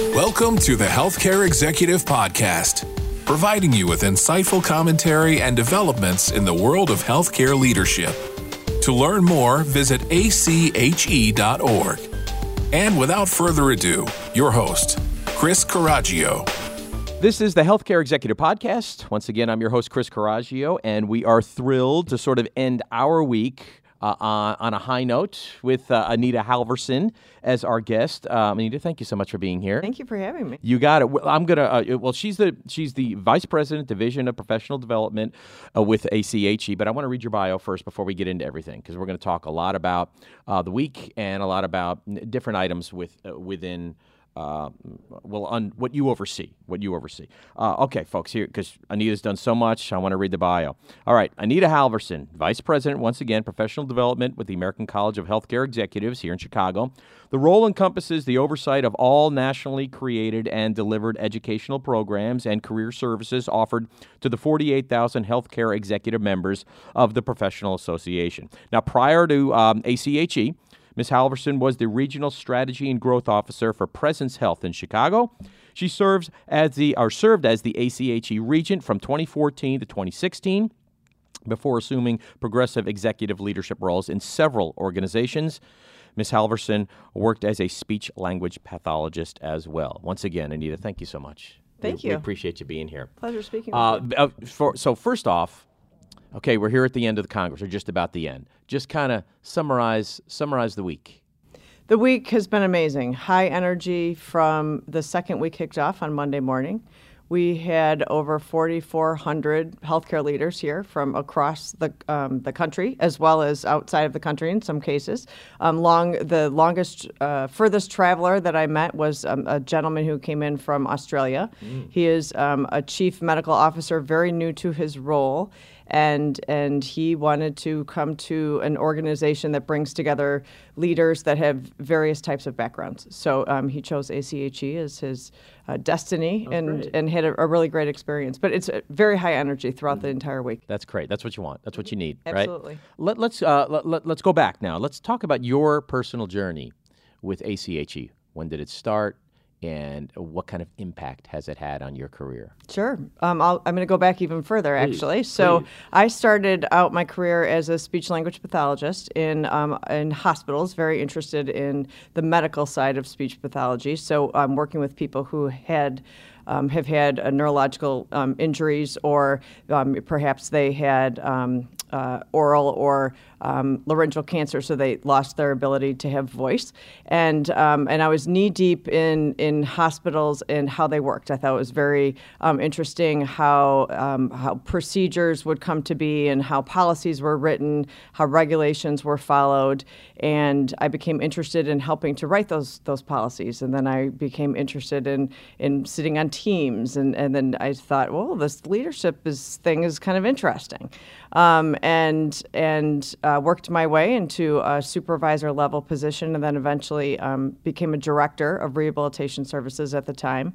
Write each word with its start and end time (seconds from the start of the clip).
Welcome 0.00 0.56
to 0.60 0.76
the 0.76 0.86
Healthcare 0.86 1.46
Executive 1.46 2.06
Podcast, 2.06 2.86
providing 3.26 3.70
you 3.70 3.86
with 3.86 4.00
insightful 4.00 4.64
commentary 4.64 5.42
and 5.42 5.54
developments 5.54 6.30
in 6.30 6.46
the 6.46 6.54
world 6.54 6.90
of 6.90 7.04
healthcare 7.04 7.56
leadership. 7.56 8.16
To 8.80 8.94
learn 8.94 9.22
more, 9.22 9.62
visit 9.62 10.00
ache.org. 10.10 12.00
And 12.72 12.98
without 12.98 13.28
further 13.28 13.72
ado, 13.72 14.06
your 14.34 14.50
host, 14.50 14.98
Chris 15.26 15.64
Caraggio. 15.64 16.46
This 17.20 17.42
is 17.42 17.52
the 17.52 17.62
Healthcare 17.62 18.00
Executive 18.00 18.38
Podcast. 18.38 19.10
Once 19.10 19.28
again, 19.28 19.50
I'm 19.50 19.60
your 19.60 19.68
host, 19.68 19.90
Chris 19.90 20.08
Caraggio, 20.08 20.78
and 20.82 21.08
we 21.10 21.26
are 21.26 21.42
thrilled 21.42 22.08
to 22.08 22.16
sort 22.16 22.38
of 22.38 22.48
end 22.56 22.82
our 22.90 23.22
week 23.22 23.79
uh, 24.02 24.56
on, 24.58 24.74
a 24.74 24.78
high 24.78 25.04
note 25.04 25.52
with 25.62 25.90
uh, 25.90 26.06
Anita 26.08 26.42
Halverson 26.46 27.12
as 27.42 27.64
our 27.64 27.80
guest. 27.80 28.26
Um, 28.28 28.58
Anita, 28.58 28.78
thank 28.78 29.00
you 29.00 29.06
so 29.06 29.14
much 29.14 29.30
for 29.30 29.38
being 29.38 29.60
here. 29.60 29.80
Thank 29.80 29.98
you 29.98 30.06
for 30.06 30.16
having 30.16 30.48
me. 30.48 30.58
You 30.62 30.78
got 30.78 31.02
it. 31.02 31.10
I'm 31.24 31.44
gonna. 31.44 31.62
Uh, 31.62 31.98
well, 31.98 32.12
she's 32.12 32.38
the 32.38 32.56
she's 32.66 32.94
the 32.94 33.14
vice 33.14 33.44
president, 33.44 33.88
division 33.88 34.28
of 34.28 34.36
professional 34.36 34.78
development 34.78 35.34
uh, 35.76 35.82
with 35.82 36.06
ACHE. 36.12 36.76
But 36.76 36.88
I 36.88 36.90
want 36.90 37.04
to 37.04 37.08
read 37.08 37.22
your 37.22 37.30
bio 37.30 37.58
first 37.58 37.84
before 37.84 38.04
we 38.04 38.14
get 38.14 38.26
into 38.26 38.44
everything 38.44 38.80
because 38.80 38.96
we're 38.96 39.06
going 39.06 39.18
to 39.18 39.24
talk 39.24 39.44
a 39.44 39.50
lot 39.50 39.74
about 39.74 40.12
uh, 40.46 40.62
the 40.62 40.70
week 40.70 41.12
and 41.16 41.42
a 41.42 41.46
lot 41.46 41.64
about 41.64 42.00
different 42.30 42.56
items 42.56 42.92
with 42.92 43.16
uh, 43.26 43.38
within 43.38 43.96
uh, 44.36 44.70
well, 45.22 45.44
on 45.46 45.72
what 45.76 45.94
you 45.94 46.08
oversee, 46.08 46.52
what 46.66 46.82
you 46.82 46.94
oversee. 46.94 47.26
Uh, 47.56 47.74
okay, 47.80 48.04
folks, 48.04 48.32
here 48.32 48.46
because 48.46 48.78
Anita's 48.88 49.20
done 49.20 49.36
so 49.36 49.54
much, 49.54 49.92
I 49.92 49.98
want 49.98 50.12
to 50.12 50.16
read 50.16 50.30
the 50.30 50.38
bio. 50.38 50.76
All 51.06 51.14
right, 51.14 51.32
Anita 51.36 51.66
Halverson, 51.66 52.28
Vice 52.32 52.60
President, 52.60 53.00
once 53.00 53.20
again, 53.20 53.42
Professional 53.42 53.86
Development 53.86 54.36
with 54.36 54.46
the 54.46 54.54
American 54.54 54.86
College 54.86 55.18
of 55.18 55.26
Healthcare 55.26 55.64
Executives 55.64 56.20
here 56.20 56.32
in 56.32 56.38
Chicago. 56.38 56.92
The 57.30 57.38
role 57.38 57.66
encompasses 57.66 58.24
the 58.24 58.38
oversight 58.38 58.84
of 58.84 58.94
all 58.96 59.30
nationally 59.30 59.86
created 59.86 60.48
and 60.48 60.74
delivered 60.74 61.16
educational 61.18 61.78
programs 61.78 62.46
and 62.46 62.62
career 62.62 62.92
services 62.92 63.48
offered 63.48 63.88
to 64.20 64.28
the 64.28 64.36
48,000 64.36 65.26
healthcare 65.26 65.74
executive 65.74 66.20
members 66.20 66.64
of 66.94 67.14
the 67.14 67.22
Professional 67.22 67.74
Association. 67.74 68.48
Now, 68.72 68.80
prior 68.80 69.26
to 69.28 69.54
um, 69.54 69.82
ACHE, 69.84 70.54
Ms. 70.96 71.10
Halverson 71.10 71.58
was 71.58 71.76
the 71.76 71.88
Regional 71.88 72.30
Strategy 72.30 72.90
and 72.90 73.00
Growth 73.00 73.28
Officer 73.28 73.72
for 73.72 73.86
Presence 73.86 74.38
Health 74.38 74.64
in 74.64 74.72
Chicago. 74.72 75.32
She 75.74 75.88
serves 75.88 76.30
as 76.48 76.74
the 76.74 76.96
or 76.96 77.10
served 77.10 77.46
as 77.46 77.62
the 77.62 77.76
ACHE 77.76 78.38
regent 78.40 78.82
from 78.84 78.98
2014 78.98 79.80
to 79.80 79.86
2016 79.86 80.72
before 81.46 81.78
assuming 81.78 82.20
progressive 82.38 82.86
executive 82.86 83.40
leadership 83.40 83.78
roles 83.80 84.08
in 84.08 84.20
several 84.20 84.74
organizations. 84.76 85.60
Ms. 86.16 86.32
Halverson 86.32 86.88
worked 87.14 87.44
as 87.44 87.60
a 87.60 87.68
speech 87.68 88.10
language 88.16 88.62
pathologist 88.64 89.38
as 89.40 89.68
well. 89.68 90.00
Once 90.02 90.24
again, 90.24 90.52
Anita, 90.52 90.76
thank 90.76 91.00
you 91.00 91.06
so 91.06 91.20
much. 91.20 91.60
Thank 91.80 92.02
we, 92.02 92.08
you. 92.08 92.14
We 92.14 92.16
appreciate 92.16 92.60
you 92.60 92.66
being 92.66 92.88
here. 92.88 93.08
Pleasure 93.16 93.42
speaking 93.42 93.72
uh, 93.72 94.00
you. 94.02 94.16
Uh, 94.16 94.28
for, 94.44 94.76
so, 94.76 94.94
first 94.94 95.26
off, 95.26 95.66
Okay, 96.32 96.58
we're 96.58 96.68
here 96.68 96.84
at 96.84 96.92
the 96.92 97.06
end 97.06 97.18
of 97.18 97.24
the 97.24 97.28
Congress, 97.28 97.60
or 97.60 97.66
just 97.66 97.88
about 97.88 98.12
the 98.12 98.28
end. 98.28 98.46
Just 98.68 98.88
kind 98.88 99.10
of 99.10 99.24
summarize 99.42 100.20
summarize 100.28 100.76
the 100.76 100.84
week. 100.84 101.22
The 101.88 101.98
week 101.98 102.28
has 102.28 102.46
been 102.46 102.62
amazing. 102.62 103.14
High 103.14 103.48
energy 103.48 104.14
from 104.14 104.82
the 104.86 105.02
second 105.02 105.40
we 105.40 105.50
kicked 105.50 105.76
off 105.76 106.02
on 106.02 106.12
Monday 106.12 106.38
morning. 106.38 106.84
We 107.28 107.58
had 107.58 108.02
over 108.08 108.40
4,400 108.40 109.80
healthcare 109.82 110.24
leaders 110.24 110.58
here 110.58 110.82
from 110.82 111.14
across 111.14 111.72
the 111.72 111.92
um, 112.08 112.42
the 112.42 112.52
country, 112.52 112.96
as 113.00 113.18
well 113.18 113.42
as 113.42 113.64
outside 113.64 114.02
of 114.02 114.12
the 114.12 114.20
country 114.20 114.50
in 114.50 114.62
some 114.62 114.80
cases. 114.80 115.26
Um, 115.58 115.78
long 115.78 116.12
the 116.12 116.48
longest, 116.50 117.08
uh, 117.20 117.48
furthest 117.48 117.90
traveler 117.90 118.38
that 118.38 118.54
I 118.54 118.68
met 118.68 118.94
was 118.94 119.24
um, 119.24 119.48
a 119.48 119.58
gentleman 119.58 120.04
who 120.04 120.18
came 120.18 120.44
in 120.44 120.56
from 120.58 120.86
Australia. 120.86 121.50
Mm. 121.64 121.88
He 121.90 122.06
is 122.06 122.32
um, 122.34 122.68
a 122.70 122.82
chief 122.82 123.20
medical 123.20 123.52
officer, 123.52 124.00
very 124.00 124.30
new 124.30 124.52
to 124.54 124.70
his 124.70 124.96
role 124.96 125.52
and 125.90 126.40
and 126.48 126.84
he 126.84 127.14
wanted 127.14 127.56
to 127.58 127.84
come 127.84 128.16
to 128.16 128.60
an 128.60 128.76
organization 128.76 129.52
that 129.52 129.66
brings 129.66 129.92
together 129.92 130.42
leaders 130.76 131.24
that 131.24 131.36
have 131.38 131.56
various 131.78 132.20
types 132.20 132.46
of 132.46 132.56
backgrounds. 132.56 133.06
So 133.10 133.44
um, 133.48 133.68
he 133.68 133.82
chose 133.82 134.10
ACHE 134.10 134.76
as 134.76 135.00
his 135.00 135.32
uh, 135.68 135.76
destiny, 135.76 136.48
and 136.50 136.82
great. 136.82 136.90
and 136.94 137.10
had 137.10 137.24
a, 137.24 137.40
a, 137.40 137.46
really 137.46 137.68
great 137.68 137.88
experience. 137.88 138.38
But 138.38 138.52
it's 138.52 138.70
very 138.88 139.16
high 139.16 139.34
energy 139.34 139.70
throughout 139.72 139.98
mm-hmm. 139.98 140.02
the 140.02 140.08
entire 140.08 140.42
week. 140.42 140.62
That's 140.66 140.84
great. 140.84 141.08
That's 141.08 141.24
what 141.24 141.36
you 141.36 141.42
want. 141.42 141.62
That's 141.62 141.76
what 141.76 141.90
you 141.90 141.96
need. 141.96 142.18
Absolutely. 142.26 142.74
Right? 142.74 142.80
Let, 142.98 143.18
let's 143.18 143.42
uh, 143.42 143.66
let, 143.68 144.06
let's 144.06 144.22
go 144.22 144.32
back 144.32 144.62
now. 144.62 144.78
Let's 144.78 145.00
talk 145.00 145.22
about 145.22 145.44
your 145.44 145.80
personal 145.80 146.26
journey 146.26 146.72
with 147.22 147.42
ACHE. 147.44 148.10
When 148.32 148.48
did 148.48 148.60
it 148.60 148.68
start? 148.68 149.16
And 149.62 150.10
what 150.14 150.46
kind 150.46 150.62
of 150.62 150.68
impact 150.78 151.26
has 151.26 151.48
it 151.48 151.58
had 151.58 151.82
on 151.82 151.94
your 151.94 152.08
career? 152.08 152.54
Sure. 152.68 152.98
Um, 153.20 153.42
i 153.42 153.52
am 153.52 153.60
going 153.64 153.76
to 153.76 153.86
go 153.86 153.98
back 153.98 154.22
even 154.22 154.42
further, 154.42 154.76
please, 154.76 154.94
actually. 154.94 155.22
So, 155.22 155.60
please. 155.60 155.68
I 155.92 156.08
started 156.08 156.66
out 156.70 156.92
my 156.92 157.04
career 157.04 157.44
as 157.44 157.68
a 157.68 157.78
speech 157.78 158.10
language 158.10 158.40
pathologist 158.40 159.08
in 159.12 159.46
um, 159.46 159.78
in 159.90 160.10
hospitals, 160.10 160.74
very 160.74 161.02
interested 161.02 161.48
in 161.48 161.86
the 162.14 162.22
medical 162.22 162.66
side 162.66 162.96
of 162.96 163.06
speech 163.06 163.40
pathology. 163.42 163.96
So, 163.96 164.30
I'm 164.34 164.56
working 164.56 164.80
with 164.80 164.96
people 164.96 165.24
who 165.24 165.48
had 165.48 166.02
um, 166.46 166.68
have 166.68 166.86
had 166.86 167.20
uh, 167.20 167.30
neurological 167.30 168.08
um, 168.12 168.34
injuries, 168.38 168.96
or 169.02 169.40
um, 169.68 169.96
perhaps 170.06 170.48
they 170.48 170.72
had 170.72 171.18
um, 171.20 171.68
uh, 171.92 172.20
oral 172.32 172.68
or 172.68 173.14
um, 173.42 173.82
laryngeal 173.86 174.22
cancer, 174.22 174.60
so 174.60 174.76
they 174.76 174.98
lost 175.04 175.36
their 175.36 175.50
ability 175.50 175.94
to 175.94 176.10
have 176.10 176.28
voice. 176.28 176.72
And 177.06 177.50
um, 177.50 177.88
and 177.88 178.02
I 178.02 178.08
was 178.08 178.28
knee 178.28 178.50
deep 178.50 178.88
in 178.88 179.34
in 179.38 179.62
hospitals 179.62 180.42
and 180.48 180.68
how 180.68 180.86
they 180.86 181.00
worked. 181.00 181.30
I 181.30 181.36
thought 181.36 181.54
it 181.54 181.58
was 181.58 181.70
very 181.70 182.16
um, 182.40 182.60
interesting 182.60 183.22
how 183.22 183.86
um, 183.90 184.30
how 184.30 184.56
procedures 184.56 185.44
would 185.44 185.60
come 185.60 185.82
to 185.82 185.94
be 185.94 186.28
and 186.28 186.42
how 186.42 186.62
policies 186.62 187.22
were 187.22 187.38
written, 187.38 187.86
how 188.12 188.26
regulations 188.26 189.04
were 189.04 189.18
followed. 189.18 189.84
And 190.18 190.74
I 190.78 190.88
became 190.88 191.22
interested 191.22 191.66
in 191.66 191.80
helping 191.80 192.14
to 192.16 192.26
write 192.26 192.48
those 192.48 192.80
those 192.84 193.02
policies. 193.02 193.62
And 193.62 193.72
then 193.72 193.86
I 193.86 194.10
became 194.10 194.54
interested 194.54 195.06
in 195.06 195.30
in 195.58 195.86
sitting 195.86 196.18
on 196.18 196.28
teams. 196.28 196.96
And 196.96 197.16
and 197.16 197.34
then 197.34 197.56
I 197.60 197.72
thought, 197.72 198.12
well, 198.12 198.36
this 198.36 198.66
leadership 198.66 199.26
is 199.26 199.58
thing 199.62 199.84
is 199.84 199.98
kind 199.98 200.18
of 200.18 200.26
interesting. 200.26 200.90
Um, 201.32 201.76
and 201.82 202.42
and 202.54 203.14
uh, 203.22 203.40
worked 203.40 203.70
my 203.70 203.86
way 203.86 204.16
into 204.16 204.60
a 204.64 204.82
supervisor 204.82 205.52
level 205.52 205.80
position 205.80 206.34
and 206.34 206.42
then 206.42 206.56
eventually 206.56 207.20
um, 207.20 207.50
became 207.62 207.94
a 207.94 207.96
director 207.96 208.56
of 208.56 208.76
rehabilitation 208.76 209.44
services 209.44 209.94
at 209.94 210.06
the 210.06 210.12
time. 210.12 210.54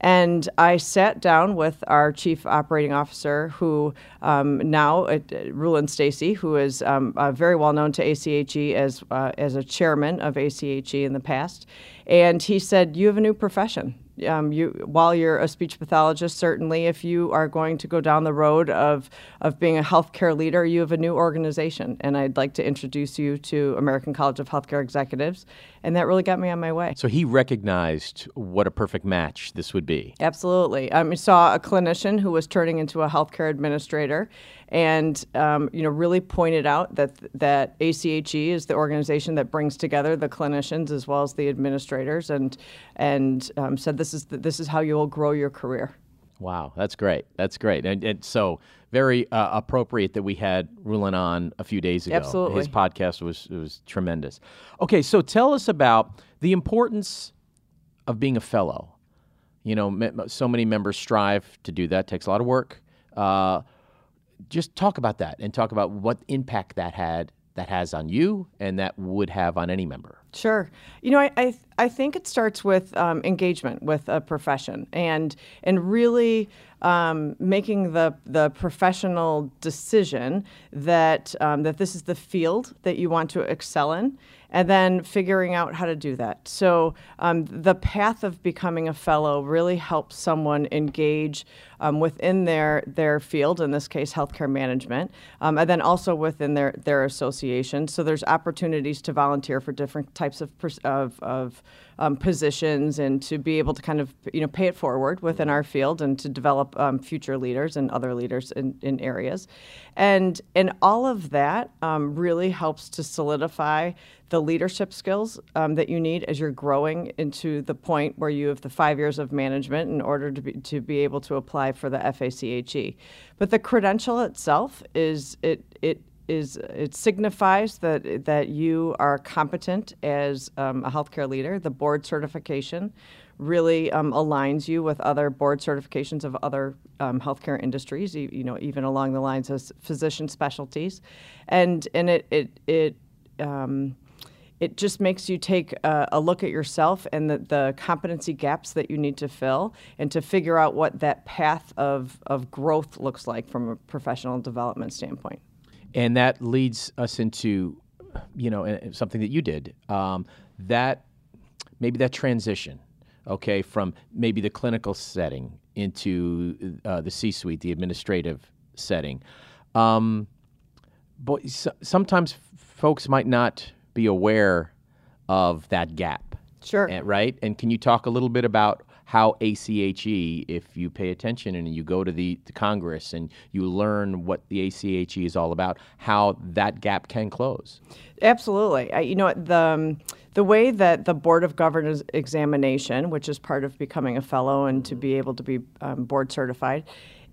And 0.00 0.48
I 0.58 0.76
sat 0.76 1.20
down 1.20 1.54
with 1.54 1.82
our 1.86 2.12
chief 2.12 2.44
operating 2.44 2.92
officer, 2.92 3.48
who 3.48 3.94
um, 4.20 4.58
now, 4.58 5.04
uh, 5.04 5.86
Stacey, 5.86 6.34
who 6.34 6.56
is 6.56 6.82
um, 6.82 7.14
uh, 7.16 7.32
very 7.32 7.56
well 7.56 7.72
known 7.72 7.92
to 7.92 8.02
ACHE 8.02 8.74
as, 8.74 9.02
uh, 9.10 9.32
as 9.38 9.56
a 9.56 9.64
chairman 9.64 10.20
of 10.20 10.36
ACHE 10.36 11.04
in 11.04 11.12
the 11.14 11.20
past. 11.20 11.66
And 12.06 12.42
he 12.42 12.58
said, 12.58 12.96
You 12.96 13.06
have 13.06 13.16
a 13.16 13.22
new 13.22 13.34
profession 13.34 13.94
um, 14.26 14.52
you 14.52 14.68
while 14.84 15.14
you're 15.14 15.38
a 15.38 15.48
speech 15.48 15.78
pathologist, 15.78 16.38
certainly 16.38 16.86
if 16.86 17.04
you 17.04 17.30
are 17.32 17.48
going 17.48 17.78
to 17.78 17.86
go 17.86 18.00
down 18.00 18.24
the 18.24 18.32
road 18.32 18.70
of 18.70 19.10
of 19.40 19.58
being 19.58 19.78
a 19.78 19.82
healthcare 19.82 20.36
leader, 20.36 20.64
you 20.64 20.80
have 20.80 20.92
a 20.92 20.96
new 20.96 21.14
organization, 21.14 21.96
and 22.00 22.16
I'd 22.16 22.36
like 22.36 22.54
to 22.54 22.66
introduce 22.66 23.18
you 23.18 23.38
to 23.38 23.74
American 23.76 24.14
College 24.14 24.40
of 24.40 24.48
Healthcare 24.48 24.82
Executives, 24.82 25.46
and 25.82 25.94
that 25.96 26.06
really 26.06 26.22
got 26.22 26.38
me 26.38 26.48
on 26.48 26.60
my 26.60 26.72
way. 26.72 26.94
So 26.96 27.08
he 27.08 27.24
recognized 27.24 28.22
what 28.34 28.66
a 28.66 28.70
perfect 28.70 29.04
match 29.04 29.52
this 29.52 29.74
would 29.74 29.86
be. 29.86 30.14
Absolutely, 30.20 30.90
um, 30.92 31.12
I 31.12 31.14
saw 31.14 31.54
a 31.54 31.60
clinician 31.60 32.18
who 32.18 32.30
was 32.30 32.46
turning 32.46 32.78
into 32.78 33.02
a 33.02 33.08
healthcare 33.08 33.50
administrator, 33.50 34.28
and 34.68 35.24
um, 35.34 35.68
you 35.72 35.82
know 35.82 35.90
really 35.90 36.20
pointed 36.20 36.66
out 36.66 36.94
that 36.94 37.12
that 37.38 37.76
ACHE 37.80 38.50
is 38.50 38.66
the 38.66 38.74
organization 38.74 39.34
that 39.36 39.50
brings 39.50 39.76
together 39.76 40.16
the 40.16 40.28
clinicians 40.28 40.90
as 40.90 41.06
well 41.06 41.22
as 41.22 41.34
the 41.34 41.48
administrators, 41.48 42.30
and 42.30 42.56
and 42.96 43.50
um, 43.56 43.76
said 43.76 43.96
this 43.96 44.05
is 44.14 44.26
the, 44.26 44.38
this 44.38 44.60
is 44.60 44.68
how 44.68 44.80
you 44.80 44.94
will 44.94 45.06
grow 45.06 45.32
your 45.32 45.50
career. 45.50 45.94
Wow, 46.38 46.72
that's 46.76 46.94
great. 46.96 47.24
That's 47.36 47.56
great, 47.56 47.86
and, 47.86 48.04
and 48.04 48.24
so 48.24 48.60
very 48.92 49.30
uh, 49.32 49.50
appropriate 49.52 50.12
that 50.14 50.22
we 50.22 50.34
had 50.34 50.68
Rulon 50.84 51.14
on 51.14 51.52
a 51.58 51.64
few 51.64 51.80
days 51.80 52.06
ago. 52.06 52.16
Absolutely, 52.16 52.58
his 52.58 52.68
podcast 52.68 53.22
was 53.22 53.48
was 53.48 53.80
tremendous. 53.86 54.40
Okay, 54.80 55.02
so 55.02 55.22
tell 55.22 55.54
us 55.54 55.68
about 55.68 56.20
the 56.40 56.52
importance 56.52 57.32
of 58.06 58.20
being 58.20 58.36
a 58.36 58.40
fellow. 58.40 58.92
You 59.64 59.74
know, 59.74 60.26
so 60.28 60.46
many 60.46 60.64
members 60.64 60.96
strive 60.96 61.44
to 61.64 61.72
do 61.72 61.88
that. 61.88 62.00
It 62.00 62.06
takes 62.06 62.26
a 62.26 62.30
lot 62.30 62.40
of 62.40 62.46
work. 62.46 62.80
Uh, 63.16 63.62
just 64.48 64.76
talk 64.76 64.98
about 64.98 65.18
that 65.18 65.36
and 65.40 65.52
talk 65.52 65.72
about 65.72 65.90
what 65.90 66.18
impact 66.28 66.76
that 66.76 66.94
had 66.94 67.32
that 67.56 67.68
has 67.68 67.92
on 67.92 68.08
you 68.08 68.46
and 68.60 68.78
that 68.78 68.98
would 68.98 69.30
have 69.30 69.58
on 69.58 69.70
any 69.70 69.84
member. 69.84 70.18
Sure. 70.32 70.70
You 71.02 71.10
know, 71.10 71.18
I 71.18 71.30
I, 71.36 71.54
I 71.78 71.88
think 71.88 72.14
it 72.14 72.26
starts 72.26 72.62
with 72.62 72.96
um, 72.96 73.20
engagement 73.24 73.82
with 73.82 74.08
a 74.08 74.20
profession 74.20 74.86
and 74.92 75.34
and 75.64 75.90
really 75.90 76.48
um, 76.82 77.36
making 77.38 77.92
the 77.92 78.14
the 78.24 78.50
professional 78.50 79.50
decision 79.60 80.44
that 80.72 81.34
um, 81.40 81.62
that 81.64 81.78
this 81.78 81.94
is 81.94 82.02
the 82.02 82.14
field 82.14 82.74
that 82.82 82.96
you 82.96 83.10
want 83.10 83.30
to 83.30 83.40
excel 83.40 83.92
in 83.92 84.18
and 84.50 84.70
then 84.70 85.02
figuring 85.02 85.54
out 85.54 85.74
how 85.74 85.86
to 85.86 85.96
do 85.96 86.16
that. 86.16 86.46
So, 86.46 86.94
um, 87.18 87.44
the 87.46 87.74
path 87.74 88.24
of 88.24 88.42
becoming 88.42 88.88
a 88.88 88.94
fellow 88.94 89.42
really 89.42 89.76
helps 89.76 90.16
someone 90.16 90.68
engage 90.70 91.44
um, 91.80 92.00
within 92.00 92.44
their, 92.44 92.82
their 92.86 93.20
field, 93.20 93.60
in 93.60 93.70
this 93.70 93.88
case, 93.88 94.12
healthcare 94.12 94.50
management, 94.50 95.10
um, 95.40 95.58
and 95.58 95.68
then 95.68 95.80
also 95.80 96.14
within 96.14 96.54
their, 96.54 96.74
their 96.84 97.04
association. 97.04 97.88
So, 97.88 98.02
there's 98.02 98.24
opportunities 98.24 99.02
to 99.02 99.12
volunteer 99.12 99.60
for 99.60 99.72
different 99.72 100.14
types 100.14 100.40
of, 100.40 100.50
of, 100.84 101.18
of 101.20 101.62
um, 101.98 102.16
positions 102.16 102.98
and 102.98 103.22
to 103.22 103.38
be 103.38 103.58
able 103.58 103.74
to 103.74 103.82
kind 103.82 104.00
of 104.00 104.14
you 104.32 104.40
know 104.40 104.48
pay 104.48 104.66
it 104.66 104.76
forward 104.76 105.20
within 105.20 105.48
our 105.48 105.62
field 105.62 106.02
and 106.02 106.18
to 106.18 106.28
develop 106.28 106.78
um, 106.78 106.98
future 106.98 107.38
leaders 107.38 107.76
and 107.76 107.90
other 107.90 108.14
leaders 108.14 108.52
in, 108.52 108.78
in 108.82 109.00
areas 109.00 109.48
and 109.96 110.40
and 110.54 110.72
all 110.82 111.06
of 111.06 111.30
that 111.30 111.70
um, 111.82 112.14
really 112.14 112.50
helps 112.50 112.88
to 112.90 113.02
solidify 113.02 113.92
the 114.28 114.42
leadership 114.42 114.92
skills 114.92 115.38
um, 115.54 115.76
that 115.76 115.88
you 115.88 116.00
need 116.00 116.24
as 116.24 116.40
you're 116.40 116.50
growing 116.50 117.12
into 117.16 117.62
the 117.62 117.74
point 117.74 118.18
where 118.18 118.30
you 118.30 118.48
have 118.48 118.60
the 118.60 118.68
five 118.68 118.98
years 118.98 119.18
of 119.20 119.30
management 119.30 119.88
in 119.88 120.00
order 120.00 120.32
to 120.32 120.40
be, 120.42 120.52
to 120.52 120.80
be 120.80 120.98
able 120.98 121.20
to 121.20 121.36
apply 121.36 121.65
for 121.72 121.90
the 121.90 121.98
FACHE. 121.98 122.96
But 123.38 123.50
the 123.50 123.58
credential 123.58 124.20
itself 124.20 124.82
is 124.94 125.36
it 125.42 125.64
it 125.82 126.00
is 126.28 126.56
it 126.56 126.94
signifies 126.94 127.78
that 127.78 128.24
that 128.24 128.48
you 128.48 128.96
are 128.98 129.18
competent 129.18 129.94
as 130.02 130.50
um, 130.56 130.84
a 130.84 130.90
healthcare 130.90 131.28
leader. 131.28 131.58
The 131.58 131.70
board 131.70 132.04
certification 132.04 132.92
really 133.38 133.92
um, 133.92 134.12
aligns 134.12 134.66
you 134.66 134.82
with 134.82 134.98
other 135.00 135.30
board 135.30 135.60
certifications 135.60 136.24
of 136.24 136.36
other 136.42 136.74
um, 137.00 137.20
healthcare 137.20 137.62
industries. 137.62 138.14
You, 138.14 138.28
you, 138.32 138.44
know, 138.44 138.58
even 138.60 138.84
along 138.84 139.12
the 139.12 139.20
lines 139.20 139.50
of 139.50 139.70
physician 139.80 140.28
specialties, 140.28 141.00
and 141.48 141.86
and 141.94 142.10
it 142.10 142.26
it 142.30 142.60
it. 142.66 142.96
It 144.58 144.76
just 144.76 145.00
makes 145.00 145.28
you 145.28 145.36
take 145.36 145.72
a, 145.84 146.08
a, 146.12 146.20
look 146.20 146.42
at 146.42 146.50
yourself 146.50 147.06
and 147.12 147.28
the, 147.28 147.38
the 147.38 147.74
competency 147.76 148.32
gaps 148.32 148.72
that 148.72 148.90
you 148.90 148.96
need 148.96 149.18
to 149.18 149.28
fill 149.28 149.74
and 149.98 150.10
to 150.12 150.22
figure 150.22 150.56
out 150.56 150.74
what 150.74 151.00
that 151.00 151.26
path 151.26 151.74
of, 151.76 152.18
of 152.26 152.50
growth 152.50 152.98
looks 152.98 153.26
like 153.26 153.48
from 153.48 153.68
a 153.68 153.76
professional 153.76 154.40
development 154.40 154.94
standpoint. 154.94 155.40
And 155.94 156.16
that 156.16 156.40
leads 156.40 156.92
us 156.96 157.18
into 157.18 157.80
you 158.34 158.50
know 158.50 158.78
something 158.92 159.20
that 159.20 159.30
you 159.30 159.42
did 159.42 159.74
um, 159.88 160.26
that 160.58 161.04
maybe 161.80 161.98
that 161.98 162.12
transition 162.12 162.80
okay 163.26 163.62
from 163.62 163.92
maybe 164.12 164.40
the 164.40 164.50
clinical 164.50 164.94
setting 164.94 165.58
into 165.74 166.78
uh, 166.84 167.00
the 167.00 167.10
c-suite 167.10 167.60
the 167.60 167.72
administrative 167.72 168.50
setting. 168.74 169.22
Um, 169.74 170.26
but 171.18 171.48
so, 171.48 171.72
sometimes 171.82 172.36
folks 172.56 173.08
might 173.08 173.26
not 173.26 173.72
be 173.96 174.06
aware 174.06 174.72
of 175.28 175.68
that 175.70 175.96
gap 175.96 176.36
sure 176.62 176.86
and, 176.86 177.06
right 177.06 177.38
and 177.42 177.58
can 177.58 177.70
you 177.70 177.78
talk 177.78 178.06
a 178.06 178.10
little 178.10 178.28
bit 178.28 178.44
about 178.44 178.82
how 179.06 179.36
ACHE, 179.40 180.44
if 180.48 180.76
you 180.76 180.90
pay 180.90 181.10
attention 181.10 181.54
and 181.54 181.72
you 181.72 181.84
go 181.84 182.02
to 182.02 182.10
the, 182.10 182.38
the 182.44 182.52
Congress 182.52 183.12
and 183.12 183.30
you 183.52 183.62
learn 183.64 184.26
what 184.26 184.40
the 184.48 184.66
ACHE 184.66 185.24
is 185.24 185.36
all 185.36 185.52
about, 185.52 185.78
how 185.98 186.36
that 186.42 186.80
gap 186.80 187.06
can 187.06 187.30
close. 187.30 187.80
Absolutely. 188.20 188.92
I, 188.92 189.00
you 189.00 189.14
know, 189.14 189.32
the, 189.32 189.54
um, 189.54 189.98
the 190.34 190.42
way 190.42 190.72
that 190.72 191.04
the 191.04 191.14
Board 191.14 191.44
of 191.44 191.54
Governors 191.54 192.02
examination, 192.14 193.08
which 193.08 193.28
is 193.28 193.38
part 193.38 193.62
of 193.62 193.78
becoming 193.78 194.16
a 194.16 194.22
fellow 194.22 194.66
and 194.66 194.84
to 194.84 194.96
be 194.96 195.14
able 195.14 195.34
to 195.34 195.42
be 195.42 195.60
um, 195.80 196.04
board 196.04 196.32
certified, 196.32 196.82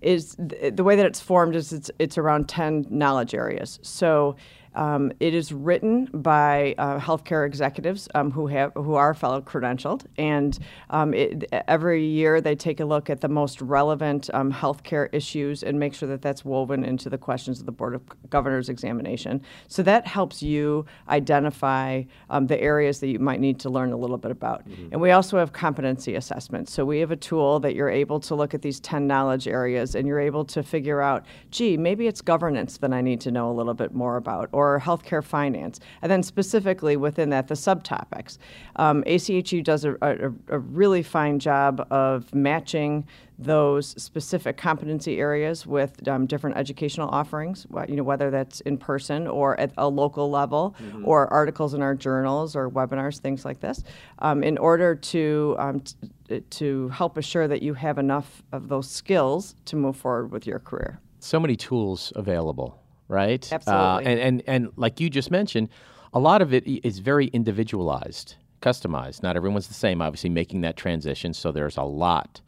is 0.00 0.36
th- 0.48 0.76
the 0.76 0.84
way 0.84 0.94
that 0.94 1.04
it's 1.04 1.20
formed 1.20 1.56
is 1.56 1.72
it's, 1.72 1.90
it's 1.98 2.16
around 2.16 2.48
10 2.48 2.86
knowledge 2.88 3.34
areas. 3.34 3.80
So 3.82 4.36
um, 4.74 5.12
it 5.20 5.34
is 5.34 5.52
written 5.52 6.06
by 6.12 6.74
uh, 6.78 6.98
healthcare 6.98 7.46
executives 7.46 8.08
um, 8.14 8.30
who 8.30 8.46
have 8.48 8.72
who 8.74 8.94
are 8.94 9.14
fellow 9.14 9.40
credentialed, 9.40 10.04
and 10.18 10.58
um, 10.90 11.14
it, 11.14 11.44
every 11.68 12.04
year 12.04 12.40
they 12.40 12.54
take 12.54 12.80
a 12.80 12.84
look 12.84 13.10
at 13.10 13.20
the 13.20 13.28
most 13.28 13.60
relevant 13.60 14.30
um, 14.34 14.52
healthcare 14.52 15.08
issues 15.12 15.62
and 15.62 15.78
make 15.78 15.94
sure 15.94 16.08
that 16.08 16.22
that's 16.22 16.44
woven 16.44 16.84
into 16.84 17.08
the 17.08 17.18
questions 17.18 17.60
of 17.60 17.66
the 17.66 17.72
Board 17.72 17.94
of 17.94 18.02
Governors 18.30 18.68
examination. 18.68 19.40
So 19.68 19.82
that 19.82 20.06
helps 20.06 20.42
you 20.42 20.86
identify 21.08 22.02
um, 22.30 22.46
the 22.46 22.60
areas 22.60 23.00
that 23.00 23.08
you 23.08 23.18
might 23.18 23.40
need 23.40 23.60
to 23.60 23.70
learn 23.70 23.92
a 23.92 23.96
little 23.96 24.18
bit 24.18 24.30
about. 24.30 24.68
Mm-hmm. 24.68 24.88
And 24.92 25.00
we 25.00 25.10
also 25.10 25.38
have 25.38 25.52
competency 25.52 26.14
assessments. 26.14 26.72
So 26.72 26.84
we 26.84 26.98
have 27.00 27.10
a 27.10 27.16
tool 27.16 27.60
that 27.60 27.74
you're 27.74 27.90
able 27.90 28.20
to 28.20 28.34
look 28.34 28.54
at 28.54 28.62
these 28.62 28.80
10 28.80 29.06
knowledge 29.06 29.46
areas 29.46 29.94
and 29.94 30.06
you're 30.06 30.20
able 30.20 30.44
to 30.46 30.62
figure 30.62 31.00
out, 31.00 31.24
gee, 31.50 31.76
maybe 31.76 32.06
it's 32.06 32.20
governance 32.20 32.78
that 32.78 32.92
I 32.92 33.00
need 33.00 33.20
to 33.22 33.30
know 33.30 33.50
a 33.50 33.54
little 33.54 33.74
bit 33.74 33.94
more 33.94 34.16
about, 34.16 34.48
or 34.52 34.63
or 34.72 34.80
healthcare 34.80 35.22
finance, 35.22 35.80
and 36.02 36.10
then 36.10 36.22
specifically 36.22 36.96
within 36.96 37.30
that, 37.30 37.48
the 37.48 37.54
subtopics. 37.54 38.38
Um, 38.76 39.02
ACHE 39.06 39.62
does 39.62 39.84
a, 39.84 39.96
a, 40.02 40.32
a 40.48 40.58
really 40.58 41.02
fine 41.02 41.38
job 41.38 41.86
of 41.90 42.34
matching 42.34 43.06
those 43.38 44.00
specific 44.00 44.56
competency 44.56 45.18
areas 45.18 45.66
with 45.66 46.06
um, 46.08 46.26
different 46.26 46.56
educational 46.56 47.08
offerings, 47.08 47.66
you 47.88 47.96
know, 47.96 48.02
whether 48.02 48.30
that's 48.30 48.60
in 48.60 48.78
person 48.78 49.26
or 49.26 49.58
at 49.58 49.72
a 49.76 49.88
local 49.88 50.30
level, 50.30 50.74
mm-hmm. 50.80 51.04
or 51.04 51.32
articles 51.32 51.74
in 51.74 51.82
our 51.82 51.94
journals 51.94 52.54
or 52.54 52.70
webinars, 52.70 53.18
things 53.18 53.44
like 53.44 53.60
this, 53.60 53.82
um, 54.20 54.44
in 54.44 54.56
order 54.58 54.94
to 54.94 55.56
um, 55.58 55.80
t- 55.80 56.40
to 56.50 56.88
help 56.88 57.18
assure 57.18 57.46
that 57.48 57.62
you 57.62 57.74
have 57.74 57.98
enough 57.98 58.42
of 58.52 58.68
those 58.68 58.88
skills 58.88 59.54
to 59.64 59.76
move 59.76 59.96
forward 59.96 60.30
with 60.30 60.46
your 60.46 60.58
career. 60.58 61.00
So 61.18 61.38
many 61.40 61.56
tools 61.56 62.12
available 62.16 62.83
right? 63.08 63.52
Absolutely. 63.52 63.84
Uh, 63.84 63.98
and, 64.00 64.20
and, 64.20 64.42
and 64.46 64.68
like 64.76 65.00
you 65.00 65.10
just 65.10 65.30
mentioned, 65.30 65.68
a 66.12 66.18
lot 66.18 66.42
of 66.42 66.54
it 66.54 66.66
is 66.66 67.00
very 67.00 67.26
individualized, 67.26 68.36
customized. 68.62 69.22
Not 69.22 69.36
everyone's 69.36 69.68
the 69.68 69.74
same, 69.74 70.00
obviously, 70.00 70.30
making 70.30 70.60
that 70.62 70.76
transition. 70.76 71.34
So 71.34 71.52
there's 71.52 71.76
a 71.76 71.82
lot 71.82 72.40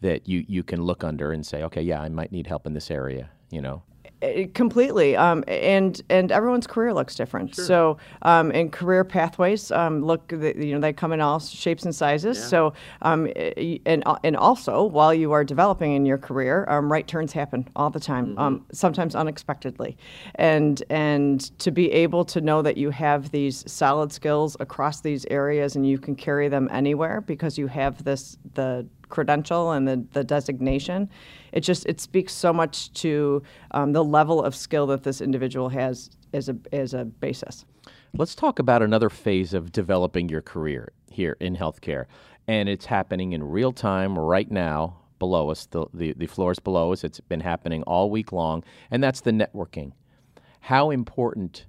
that 0.00 0.28
you, 0.28 0.44
you 0.46 0.62
can 0.62 0.82
look 0.82 1.02
under 1.02 1.32
and 1.32 1.46
say, 1.46 1.62
okay, 1.62 1.82
yeah, 1.82 2.00
I 2.00 2.08
might 2.08 2.32
need 2.32 2.46
help 2.46 2.66
in 2.66 2.74
this 2.74 2.90
area, 2.90 3.30
you 3.50 3.62
know? 3.62 3.82
Uh, 4.24 4.46
completely 4.54 5.16
um, 5.16 5.44
and 5.48 6.02
and 6.08 6.32
everyone's 6.32 6.66
career 6.66 6.92
looks 6.94 7.14
different 7.14 7.54
sure. 7.54 7.64
so 7.64 7.98
um, 8.22 8.50
and 8.52 8.72
career 8.72 9.04
pathways 9.04 9.70
um, 9.72 10.04
look 10.04 10.32
you 10.32 10.72
know 10.72 10.80
they 10.80 10.92
come 10.92 11.12
in 11.12 11.20
all 11.20 11.38
shapes 11.38 11.84
and 11.84 11.94
sizes 11.94 12.38
yeah. 12.38 12.44
so 12.44 12.72
um, 13.02 13.26
and 13.86 14.02
and 14.22 14.36
also 14.36 14.84
while 14.84 15.12
you 15.12 15.32
are 15.32 15.44
developing 15.44 15.92
in 15.94 16.06
your 16.06 16.18
career 16.18 16.64
um, 16.68 16.90
right 16.90 17.06
turns 17.06 17.32
happen 17.32 17.68
all 17.76 17.90
the 17.90 18.00
time 18.00 18.28
mm-hmm. 18.28 18.38
Um, 18.44 18.64
sometimes 18.72 19.14
unexpectedly 19.14 19.96
and 20.36 20.82
and 20.90 21.40
to 21.58 21.70
be 21.70 21.90
able 21.92 22.24
to 22.26 22.40
know 22.40 22.62
that 22.62 22.76
you 22.76 22.90
have 22.90 23.30
these 23.30 23.64
solid 23.70 24.12
skills 24.12 24.56
across 24.60 25.00
these 25.00 25.26
areas 25.30 25.76
and 25.76 25.86
you 25.86 25.98
can 25.98 26.14
carry 26.14 26.48
them 26.48 26.68
anywhere 26.72 27.20
because 27.20 27.58
you 27.58 27.66
have 27.66 28.04
this 28.04 28.36
the 28.54 28.86
credential 29.14 29.70
and 29.72 29.86
the, 29.88 30.04
the 30.12 30.24
designation. 30.24 31.08
It 31.52 31.60
just 31.60 31.86
it 31.86 32.00
speaks 32.00 32.32
so 32.32 32.52
much 32.52 32.92
to 32.94 33.42
um, 33.70 33.92
the 33.92 34.04
level 34.04 34.42
of 34.42 34.54
skill 34.54 34.86
that 34.88 35.04
this 35.04 35.20
individual 35.20 35.68
has 35.70 36.10
as 36.32 36.48
a 36.48 36.56
as 36.72 36.92
a 36.92 37.04
basis. 37.04 37.64
Let's 38.16 38.34
talk 38.34 38.58
about 38.58 38.82
another 38.82 39.08
phase 39.08 39.54
of 39.54 39.72
developing 39.72 40.28
your 40.28 40.42
career 40.42 40.92
here 41.10 41.36
in 41.40 41.56
healthcare, 41.56 42.06
and 42.46 42.68
it's 42.68 42.86
happening 42.86 43.32
in 43.32 43.42
real 43.42 43.72
time 43.72 44.18
right 44.18 44.50
now 44.50 44.96
below 45.18 45.50
us. 45.50 45.66
The, 45.66 45.86
the 45.94 46.12
the 46.12 46.26
floors 46.26 46.58
below 46.58 46.92
us. 46.92 47.04
It's 47.04 47.20
been 47.20 47.40
happening 47.40 47.82
all 47.84 48.10
week 48.10 48.32
long, 48.32 48.64
and 48.90 49.02
that's 49.02 49.20
the 49.20 49.32
networking. 49.32 49.92
How 50.60 50.90
important 50.90 51.66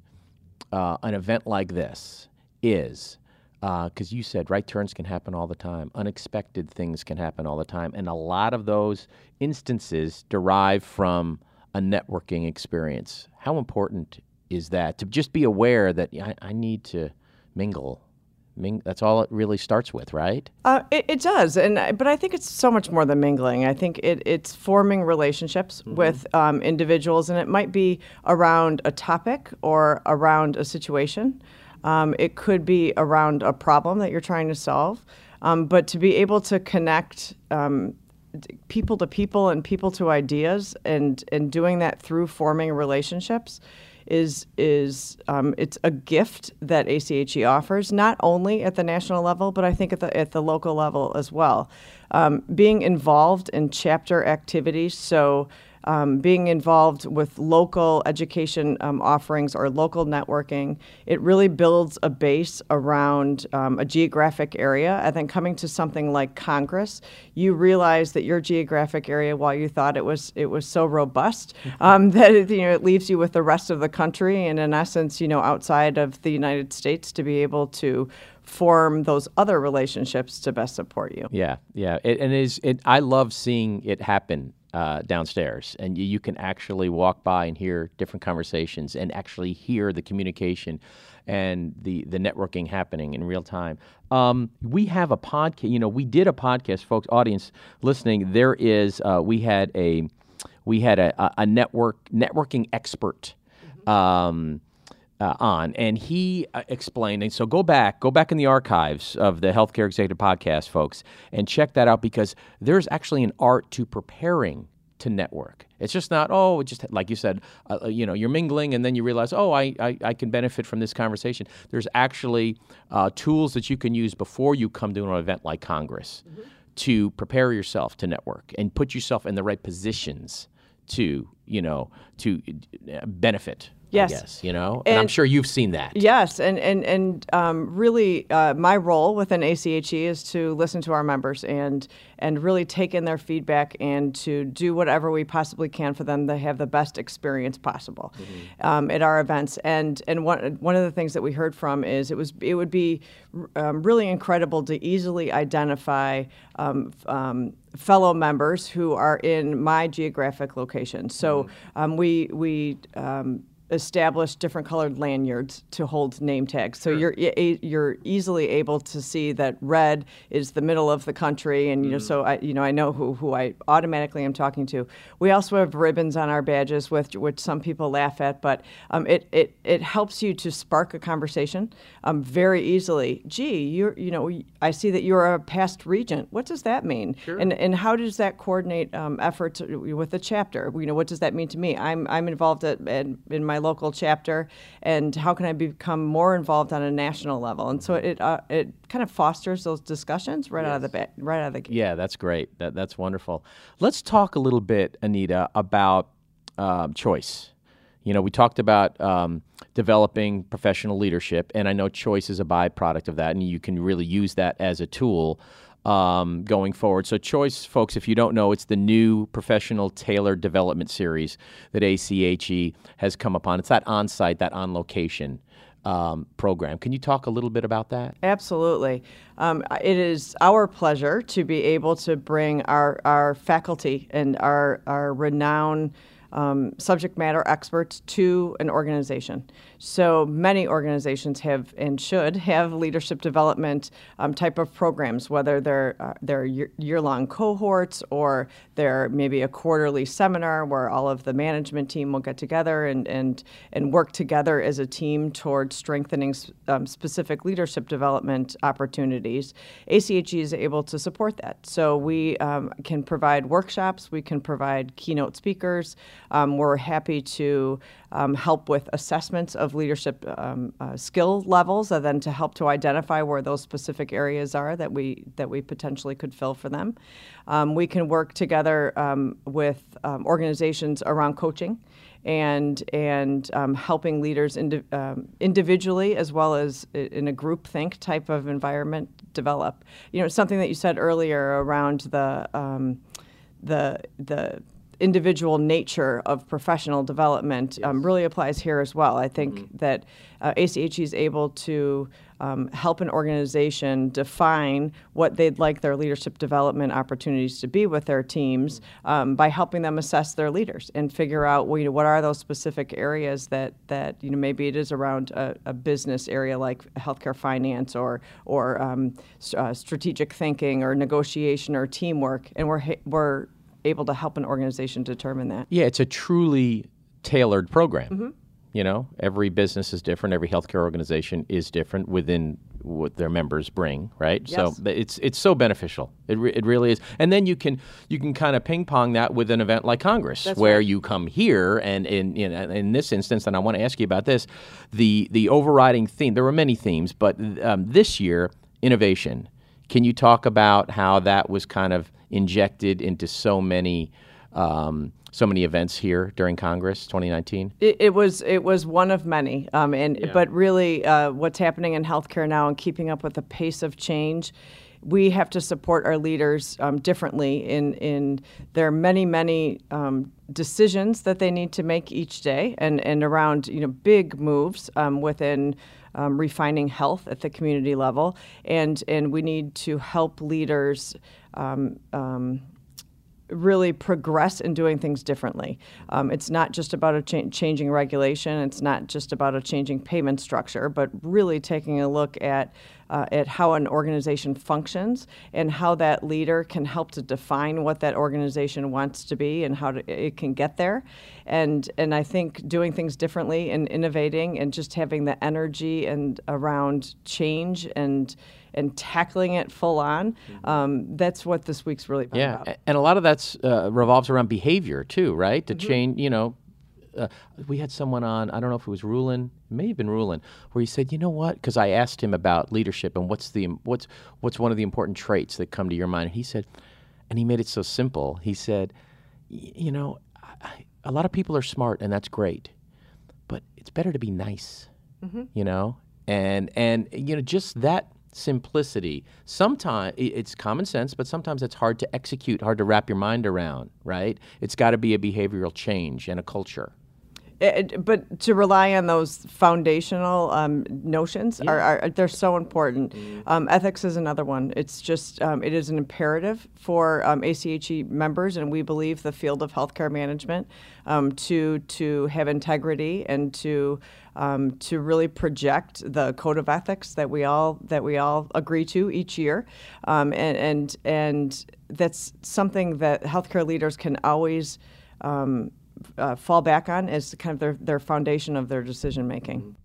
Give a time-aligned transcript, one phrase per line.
[0.72, 2.28] uh, an event like this
[2.64, 3.20] is
[3.66, 7.48] because uh, you said right turns can happen all the time, unexpected things can happen
[7.48, 9.08] all the time, and a lot of those
[9.40, 11.40] instances derive from
[11.74, 13.28] a networking experience.
[13.40, 14.20] How important
[14.52, 17.10] is that to just be aware that I, I need to
[17.56, 18.02] mingle?
[18.56, 20.48] Ming- that's all it really starts with, right?
[20.64, 23.66] Uh, it, it, does, and but I think it's so much more than mingling.
[23.66, 25.96] I think it, it's forming relationships mm-hmm.
[25.96, 31.42] with um, individuals, and it might be around a topic or around a situation.
[31.86, 35.06] Um, it could be around a problem that you're trying to solve.
[35.42, 37.94] Um, but to be able to connect um,
[38.68, 43.62] people to people and people to ideas and, and doing that through forming relationships
[44.08, 49.52] is is um, it's a gift that ACHE offers, not only at the national level,
[49.52, 51.70] but I think at the at the local level as well.
[52.12, 55.48] Um, being involved in chapter activities, so
[55.86, 62.10] um, being involved with local education um, offerings or local networking, it really builds a
[62.10, 65.00] base around um, a geographic area.
[65.04, 67.02] And then coming to something like Congress,
[67.34, 71.54] you realize that your geographic area, while you thought it was it was so robust,
[71.80, 74.60] um, that it, you know it leaves you with the rest of the country, and
[74.60, 78.10] in essence, you know, outside of the United States, to be able to
[78.46, 81.28] form those other relationships to best support you.
[81.32, 82.60] Yeah, yeah, it, and it is.
[82.64, 87.46] It, I love seeing it happen uh, downstairs, and you, you, can actually walk by
[87.46, 90.80] and hear different conversations, and actually hear the communication
[91.28, 93.78] and the the networking happening in real time.
[94.12, 95.70] Um, we have a podcast.
[95.70, 98.34] You know, we did a podcast, folks, audience listening.
[98.34, 99.02] There is.
[99.04, 100.08] Uh, we had a
[100.66, 103.36] we had a, a network networking expert.
[103.66, 103.90] Mm-hmm.
[103.90, 104.62] Um,
[105.20, 107.24] uh, on, and he uh, explained.
[107.24, 111.04] And so go back, go back in the archives of the Healthcare Executive Podcast, folks,
[111.32, 114.68] and check that out because there's actually an art to preparing
[115.00, 115.66] to network.
[115.80, 118.84] It's just not oh, just like you said, uh, uh, you know, you're mingling and
[118.84, 121.48] then you realize oh, I, I, I can benefit from this conversation.
[121.70, 122.58] There's actually
[122.92, 126.50] uh, tools that you can use before you come to an event like Congress mm-hmm.
[126.76, 130.48] to prepare yourself to network and put yourself in the right positions
[130.88, 132.42] to you know to
[133.06, 134.12] benefit Yes.
[134.12, 135.94] Guess, you know, and, and, I'm sure you've seen that.
[135.96, 140.92] Yes, and and and um, really, uh, my role within ACHE is to listen to
[140.92, 141.88] our members and
[142.20, 146.28] and really take in their feedback and to do whatever we possibly can for them
[146.28, 148.68] to have the best experience possible mm-hmm.
[148.68, 149.58] um, at our events.
[149.64, 152.56] And and one one of the things that we heard from is it was it
[152.56, 153.02] would be
[153.56, 156.24] um, really incredible to easily identify
[156.58, 161.10] um, um, fellow members who are in my geographic location.
[161.10, 161.80] So mm-hmm.
[161.80, 166.80] um, we we um, establish different colored lanyards to hold name tags.
[166.80, 167.14] So sure.
[167.18, 171.84] you're you're easily able to see that red is the middle of the country, and
[171.84, 172.02] you know, mm.
[172.02, 174.88] so I you know I know who, who I automatically am talking to.
[175.20, 179.08] We also have ribbons on our badges, with which some people laugh at, but um,
[179.08, 183.24] it, it it helps you to spark a conversation um, very easily.
[183.28, 184.30] Gee, you're you know
[184.62, 186.28] I see that you're a past regent.
[186.32, 187.16] What does that mean?
[187.26, 187.40] Sure.
[187.40, 190.72] And and how does that coordinate um, efforts with the chapter?
[190.76, 191.76] You know, what does that mean to me?
[191.76, 194.48] I'm I'm involved at, at in my my local chapter,
[194.84, 197.70] and how can I become more involved on a national level?
[197.70, 200.70] And so it uh, it kind of fosters those discussions right yes.
[200.70, 201.74] out of the ba- right out of the gate.
[201.74, 202.58] Yeah, that's great.
[202.60, 203.44] That that's wonderful.
[203.80, 206.10] Let's talk a little bit, Anita, about
[206.58, 207.52] um, choice.
[208.04, 209.42] You know, we talked about um,
[209.74, 213.82] developing professional leadership, and I know choice is a byproduct of that, and you can
[213.82, 215.40] really use that as a tool
[215.86, 217.06] um, going forward.
[217.06, 221.38] So, Choice, folks, if you don't know, it's the new professional tailored development series
[221.72, 223.60] that ACHE has come upon.
[223.60, 225.40] It's that on site, that on location.
[225.84, 226.80] Um, program.
[226.80, 228.16] Can you talk a little bit about that?
[228.24, 229.04] Absolutely.
[229.38, 234.82] Um, it is our pleasure to be able to bring our, our faculty and our,
[234.88, 235.92] our renowned
[236.36, 239.50] um, subject matter experts to an organization.
[239.80, 243.90] So many organizations have and should have leadership development
[244.20, 249.48] um, type of programs, whether they're uh, they're year long cohorts or they're maybe a
[249.48, 254.12] quarterly seminar where all of the management team will get together and and and work
[254.12, 256.36] together as a team towards strengthening
[256.68, 259.54] um, specific leadership development opportunities.
[259.88, 261.66] ACHE is able to support that.
[261.66, 265.96] So we um, can provide workshops, we can provide keynote speakers.
[266.36, 267.80] Um, we're happy to
[268.12, 272.68] um, help with assessments of leadership um, uh, skill levels, and then to help to
[272.68, 276.94] identify where those specific areas are that we that we potentially could fill for them.
[277.48, 281.80] Um, we can work together um, with um, organizations around coaching
[282.26, 287.98] and and um, helping leaders indi- um, individually as well as in a group think
[288.00, 289.86] type of environment develop.
[290.12, 293.00] You know, something that you said earlier around the um,
[293.64, 294.62] the the
[295.00, 299.18] individual nature of professional development um, really applies here as well.
[299.18, 299.78] I think mm-hmm.
[299.78, 300.06] that
[300.42, 302.10] uh, ACHE is able to
[302.40, 308.06] um, help an organization define what they'd like their leadership development opportunities to be with
[308.06, 309.08] their teams mm-hmm.
[309.08, 312.22] um, by helping them assess their leaders and figure out well, you know, what are
[312.22, 316.58] those specific areas that, that you know maybe it is around a, a business area
[316.58, 319.14] like healthcare finance or or um,
[319.56, 323.48] uh, strategic thinking or negotiation or teamwork, and we're we're
[323.86, 325.68] able to help an organization determine that.
[325.70, 326.86] Yeah, it's a truly
[327.24, 328.10] tailored program.
[328.10, 328.30] Mm-hmm.
[328.74, 330.34] You know, every business is different.
[330.34, 334.42] Every healthcare organization is different within what their members bring, right?
[334.46, 334.56] Yes.
[334.56, 336.12] So it's it's so beneficial.
[336.28, 337.00] It, re- it really is.
[337.18, 340.02] And then you can you can kind of ping pong that with an event like
[340.02, 340.86] Congress, That's where right.
[340.86, 344.04] you come here, and in, in in this instance, and I want to ask you
[344.04, 344.46] about this,
[344.92, 346.34] the the overriding theme.
[346.34, 348.52] There were many themes, but um, this year,
[348.82, 349.50] innovation.
[349.90, 354.12] Can you talk about how that was kind of injected into so many
[354.54, 357.74] um, so many events here during Congress 2019?
[357.82, 361.94] It, it was it was one of many, um, and but really, uh, what's happening
[361.94, 364.54] in healthcare now and keeping up with the pace of change,
[365.02, 368.40] we have to support our leaders um, differently in in
[368.74, 373.68] their many many um, decisions that they need to make each day, and and around
[373.68, 375.76] you know big moves um, within.
[376.18, 381.14] Um, refining health at the community level, and and we need to help leaders
[381.56, 382.62] um, um,
[383.50, 385.78] really progress in doing things differently.
[386.10, 388.60] Um, it's not just about a cha- changing regulation.
[388.64, 392.74] It's not just about a changing payment structure, but really taking a look at
[393.10, 398.00] uh, at how an organization functions and how that leader can help to define what
[398.00, 401.04] that organization wants to be and how to, it can get there.
[401.46, 406.40] And and I think doing things differently and innovating and just having the energy and
[406.48, 408.36] around change and
[408.76, 410.36] and tackling it full on.
[410.64, 412.68] Um, that's what this week's really Yeah, about.
[412.68, 415.66] a- and a lot of that's uh, revolves around behavior too, right?
[415.68, 416.56] To change, you know.
[417.18, 417.30] Uh,
[417.68, 418.52] we had someone on.
[418.52, 420.42] I don't know if it was Rulon, it may have been Rulon,
[420.74, 423.66] where he said, "You know what?" Because I asked him about leadership and what's the
[423.86, 424.06] what's
[424.42, 426.26] what's one of the important traits that come to your mind.
[426.28, 426.66] And he said,
[427.30, 428.36] and he made it so simple.
[428.44, 428.92] He said,
[429.50, 432.72] "Y- "You know, I, I- a lot of people are smart, and that's great,
[433.48, 434.90] but it's better to be nice."
[435.56, 439.24] you know and and you know just that simplicity.
[439.46, 443.46] Sometimes it's common sense but sometimes it's hard to execute hard to wrap your mind
[443.46, 444.38] around right?
[444.62, 446.92] It's got to be a behavioral change and a culture
[447.60, 453.14] It- but to rely on those foundational um, notions are, are they're so important.
[453.48, 454.74] Um, ethics is another one.
[454.76, 459.32] It's just um, it is an imperative for um, ACHE members, and we believe the
[459.32, 460.68] field of healthcare management
[461.06, 464.00] um, to to have integrity and to
[464.36, 468.84] um, to really project the code of ethics that we all that we all agree
[468.86, 469.66] to each year,
[470.06, 474.78] um, and and and that's something that healthcare leaders can always.
[475.22, 475.72] Um,
[476.18, 479.76] uh, fall back on as kind of their, their foundation of their decision making.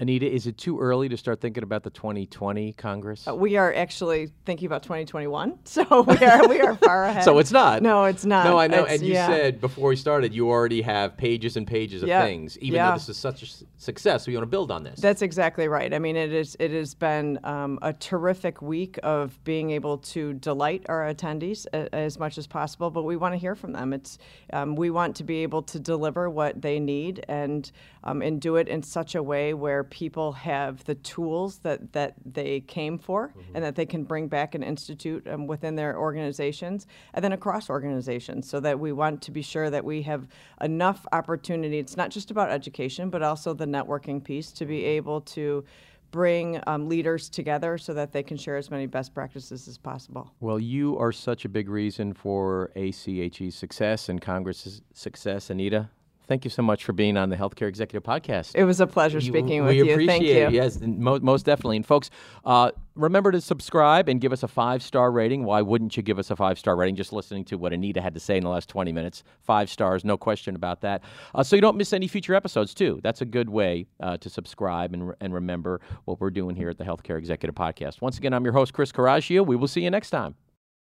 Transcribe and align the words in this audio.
Anita 0.00 0.26
is 0.30 0.46
it 0.46 0.56
too 0.56 0.80
early 0.80 1.08
to 1.08 1.16
start 1.16 1.40
thinking 1.40 1.62
about 1.62 1.82
the 1.82 1.90
2020 1.90 2.72
congress 2.72 3.26
We 3.26 3.56
are 3.56 3.72
actually 3.74 4.32
thinking 4.46 4.66
about 4.66 4.82
2021, 4.82 5.58
so 5.64 5.82
we 6.02 6.16
are 6.16 6.48
we 6.48 6.60
are 6.60 6.74
far 6.76 7.04
ahead. 7.10 7.22
so 7.24 7.38
it's 7.38 7.52
not 7.52 7.82
No, 7.82 8.04
it's 8.06 8.24
not. 8.24 8.44
no 8.46 8.58
i 8.58 8.66
know 8.66 8.80
It's- 8.84 8.98
and 8.98 9.06
you 9.06 9.12
yeah. 9.14 9.26
said 9.28 9.60
before 9.60 9.90
we 9.90 9.96
started 9.96 10.34
you 10.34 10.48
already 10.48 10.80
have 10.82 11.16
pages 11.16 11.56
and 11.56 11.66
pages 11.66 12.02
of 12.02 12.08
things 12.08 12.58
even 12.58 12.76
Yeah. 12.76 12.88
though 12.90 12.96
this 12.96 13.08
is 13.10 13.18
such 13.18 13.42
a 13.42 13.46
s- 13.46 13.62
success 13.76 14.26
we 14.26 14.34
want 14.34 14.42
to 14.42 14.46
build 14.50 14.70
on 14.70 14.82
this 14.82 14.98
That's 15.00 15.22
exactly 15.22 15.68
right. 15.68 15.92
I 15.92 15.98
mean, 15.98 16.16
it 16.16 16.32
is. 16.32 16.56
It 16.58 16.70
has 16.72 16.94
been 16.94 17.38
um, 17.44 17.78
a 17.82 17.92
terrific 17.92 18.60
week 18.62 18.98
of 19.02 19.42
being 19.44 19.70
able 19.70 19.98
to 19.98 20.34
delight 20.34 20.84
our 20.88 21.12
attendees 21.12 21.66
a, 21.72 21.92
as 21.94 22.18
much 22.18 22.38
as 22.38 22.46
possible. 22.46 22.90
But 22.90 23.04
we 23.04 23.16
want 23.16 23.32
to 23.34 23.38
hear 23.38 23.54
from 23.54 23.72
them. 23.72 23.92
It's 23.92 24.18
um, 24.52 24.74
we 24.76 24.90
want 24.90 25.16
to 25.16 25.24
be 25.24 25.42
able 25.42 25.62
to 25.62 25.78
deliver 25.78 26.28
what 26.30 26.60
they 26.60 26.78
need 26.80 27.24
and 27.28 27.70
um, 28.04 28.22
and 28.22 28.40
do 28.40 28.56
it 28.56 28.68
in 28.68 28.82
such 28.82 29.14
a 29.14 29.22
way 29.22 29.54
where 29.54 29.82
people 29.90 30.32
have 30.32 30.84
the 30.84 30.94
tools 30.94 31.58
that 31.58 31.92
that 31.92 32.14
they 32.24 32.60
came 32.60 32.98
for 32.98 33.32
and 33.54 33.64
that 33.64 33.74
they 33.74 33.86
can 33.86 34.04
bring 34.04 34.28
back 34.28 34.54
and 34.54 34.64
institute 34.64 35.26
um, 35.28 35.46
within 35.46 35.74
their 35.74 35.98
organizations 35.98 36.86
and 37.14 37.24
then 37.24 37.32
across 37.32 37.68
organizations. 37.68 38.48
So 38.48 38.60
that 38.60 38.78
we 38.78 38.92
want 38.92 39.22
to 39.22 39.30
be 39.30 39.42
sure 39.42 39.70
that 39.70 39.84
we 39.84 40.02
have 40.02 40.28
enough 40.60 41.06
opportunity. 41.12 41.78
It's 41.78 41.96
not 41.96 42.10
just 42.10 42.30
about 42.30 42.50
education, 42.50 43.10
but 43.10 43.22
also 43.22 43.54
the 43.54 43.66
networking 43.66 44.22
piece 44.22 44.52
to 44.52 44.66
be 44.66 44.84
able 44.84 45.20
to 45.22 45.64
bring 46.10 46.60
um, 46.66 46.88
leaders 46.88 47.28
together 47.28 47.78
so 47.78 47.94
that 47.94 48.12
they 48.12 48.22
can 48.22 48.36
share 48.36 48.56
as 48.56 48.70
many 48.70 48.86
best 48.86 49.14
practices 49.14 49.68
as 49.68 49.78
possible. 49.78 50.32
Well, 50.40 50.58
you 50.58 50.98
are 50.98 51.12
such 51.12 51.44
a 51.44 51.48
big 51.48 51.68
reason 51.68 52.14
for 52.14 52.70
ACHE's 52.76 53.54
success 53.54 54.08
and 54.08 54.20
Congress's 54.20 54.82
success, 54.92 55.50
Anita. 55.50 55.88
Thank 56.30 56.44
you 56.44 56.50
so 56.50 56.62
much 56.62 56.84
for 56.84 56.92
being 56.92 57.16
on 57.16 57.28
the 57.28 57.34
Healthcare 57.34 57.66
Executive 57.66 58.04
Podcast. 58.04 58.52
It 58.54 58.62
was 58.62 58.80
a 58.80 58.86
pleasure 58.86 59.20
speaking 59.20 59.64
with 59.64 59.70
we 59.70 59.78
you. 59.78 59.90
appreciate 59.90 60.06
Thank 60.06 60.22
you. 60.22 60.46
it. 60.46 60.52
Yes, 60.52 60.78
mo- 60.80 61.18
most 61.18 61.44
definitely. 61.44 61.74
And 61.74 61.84
folks, 61.84 62.08
uh, 62.44 62.70
remember 62.94 63.32
to 63.32 63.40
subscribe 63.40 64.08
and 64.08 64.20
give 64.20 64.32
us 64.32 64.44
a 64.44 64.46
five 64.46 64.80
star 64.80 65.10
rating. 65.10 65.42
Why 65.42 65.60
wouldn't 65.60 65.96
you 65.96 66.04
give 66.04 66.20
us 66.20 66.30
a 66.30 66.36
five 66.36 66.56
star 66.56 66.76
rating? 66.76 66.94
Just 66.94 67.12
listening 67.12 67.44
to 67.46 67.58
what 67.58 67.72
Anita 67.72 68.00
had 68.00 68.14
to 68.14 68.20
say 68.20 68.36
in 68.36 68.44
the 68.44 68.48
last 68.48 68.68
20 68.68 68.92
minutes. 68.92 69.24
Five 69.40 69.68
stars, 69.68 70.04
no 70.04 70.16
question 70.16 70.54
about 70.54 70.82
that. 70.82 71.02
Uh, 71.34 71.42
so 71.42 71.56
you 71.56 71.62
don't 71.62 71.76
miss 71.76 71.92
any 71.92 72.06
future 72.06 72.36
episodes, 72.36 72.74
too. 72.74 73.00
That's 73.02 73.22
a 73.22 73.26
good 73.26 73.50
way 73.50 73.88
uh, 73.98 74.16
to 74.18 74.30
subscribe 74.30 74.94
and, 74.94 75.08
re- 75.08 75.14
and 75.20 75.34
remember 75.34 75.80
what 76.04 76.20
we're 76.20 76.30
doing 76.30 76.54
here 76.54 76.70
at 76.70 76.78
the 76.78 76.84
Healthcare 76.84 77.18
Executive 77.18 77.56
Podcast. 77.56 78.02
Once 78.02 78.18
again, 78.18 78.32
I'm 78.34 78.44
your 78.44 78.52
host, 78.52 78.72
Chris 78.72 78.92
Caraggio. 78.92 79.42
We 79.42 79.56
will 79.56 79.66
see 79.66 79.80
you 79.80 79.90
next 79.90 80.10
time. 80.10 80.36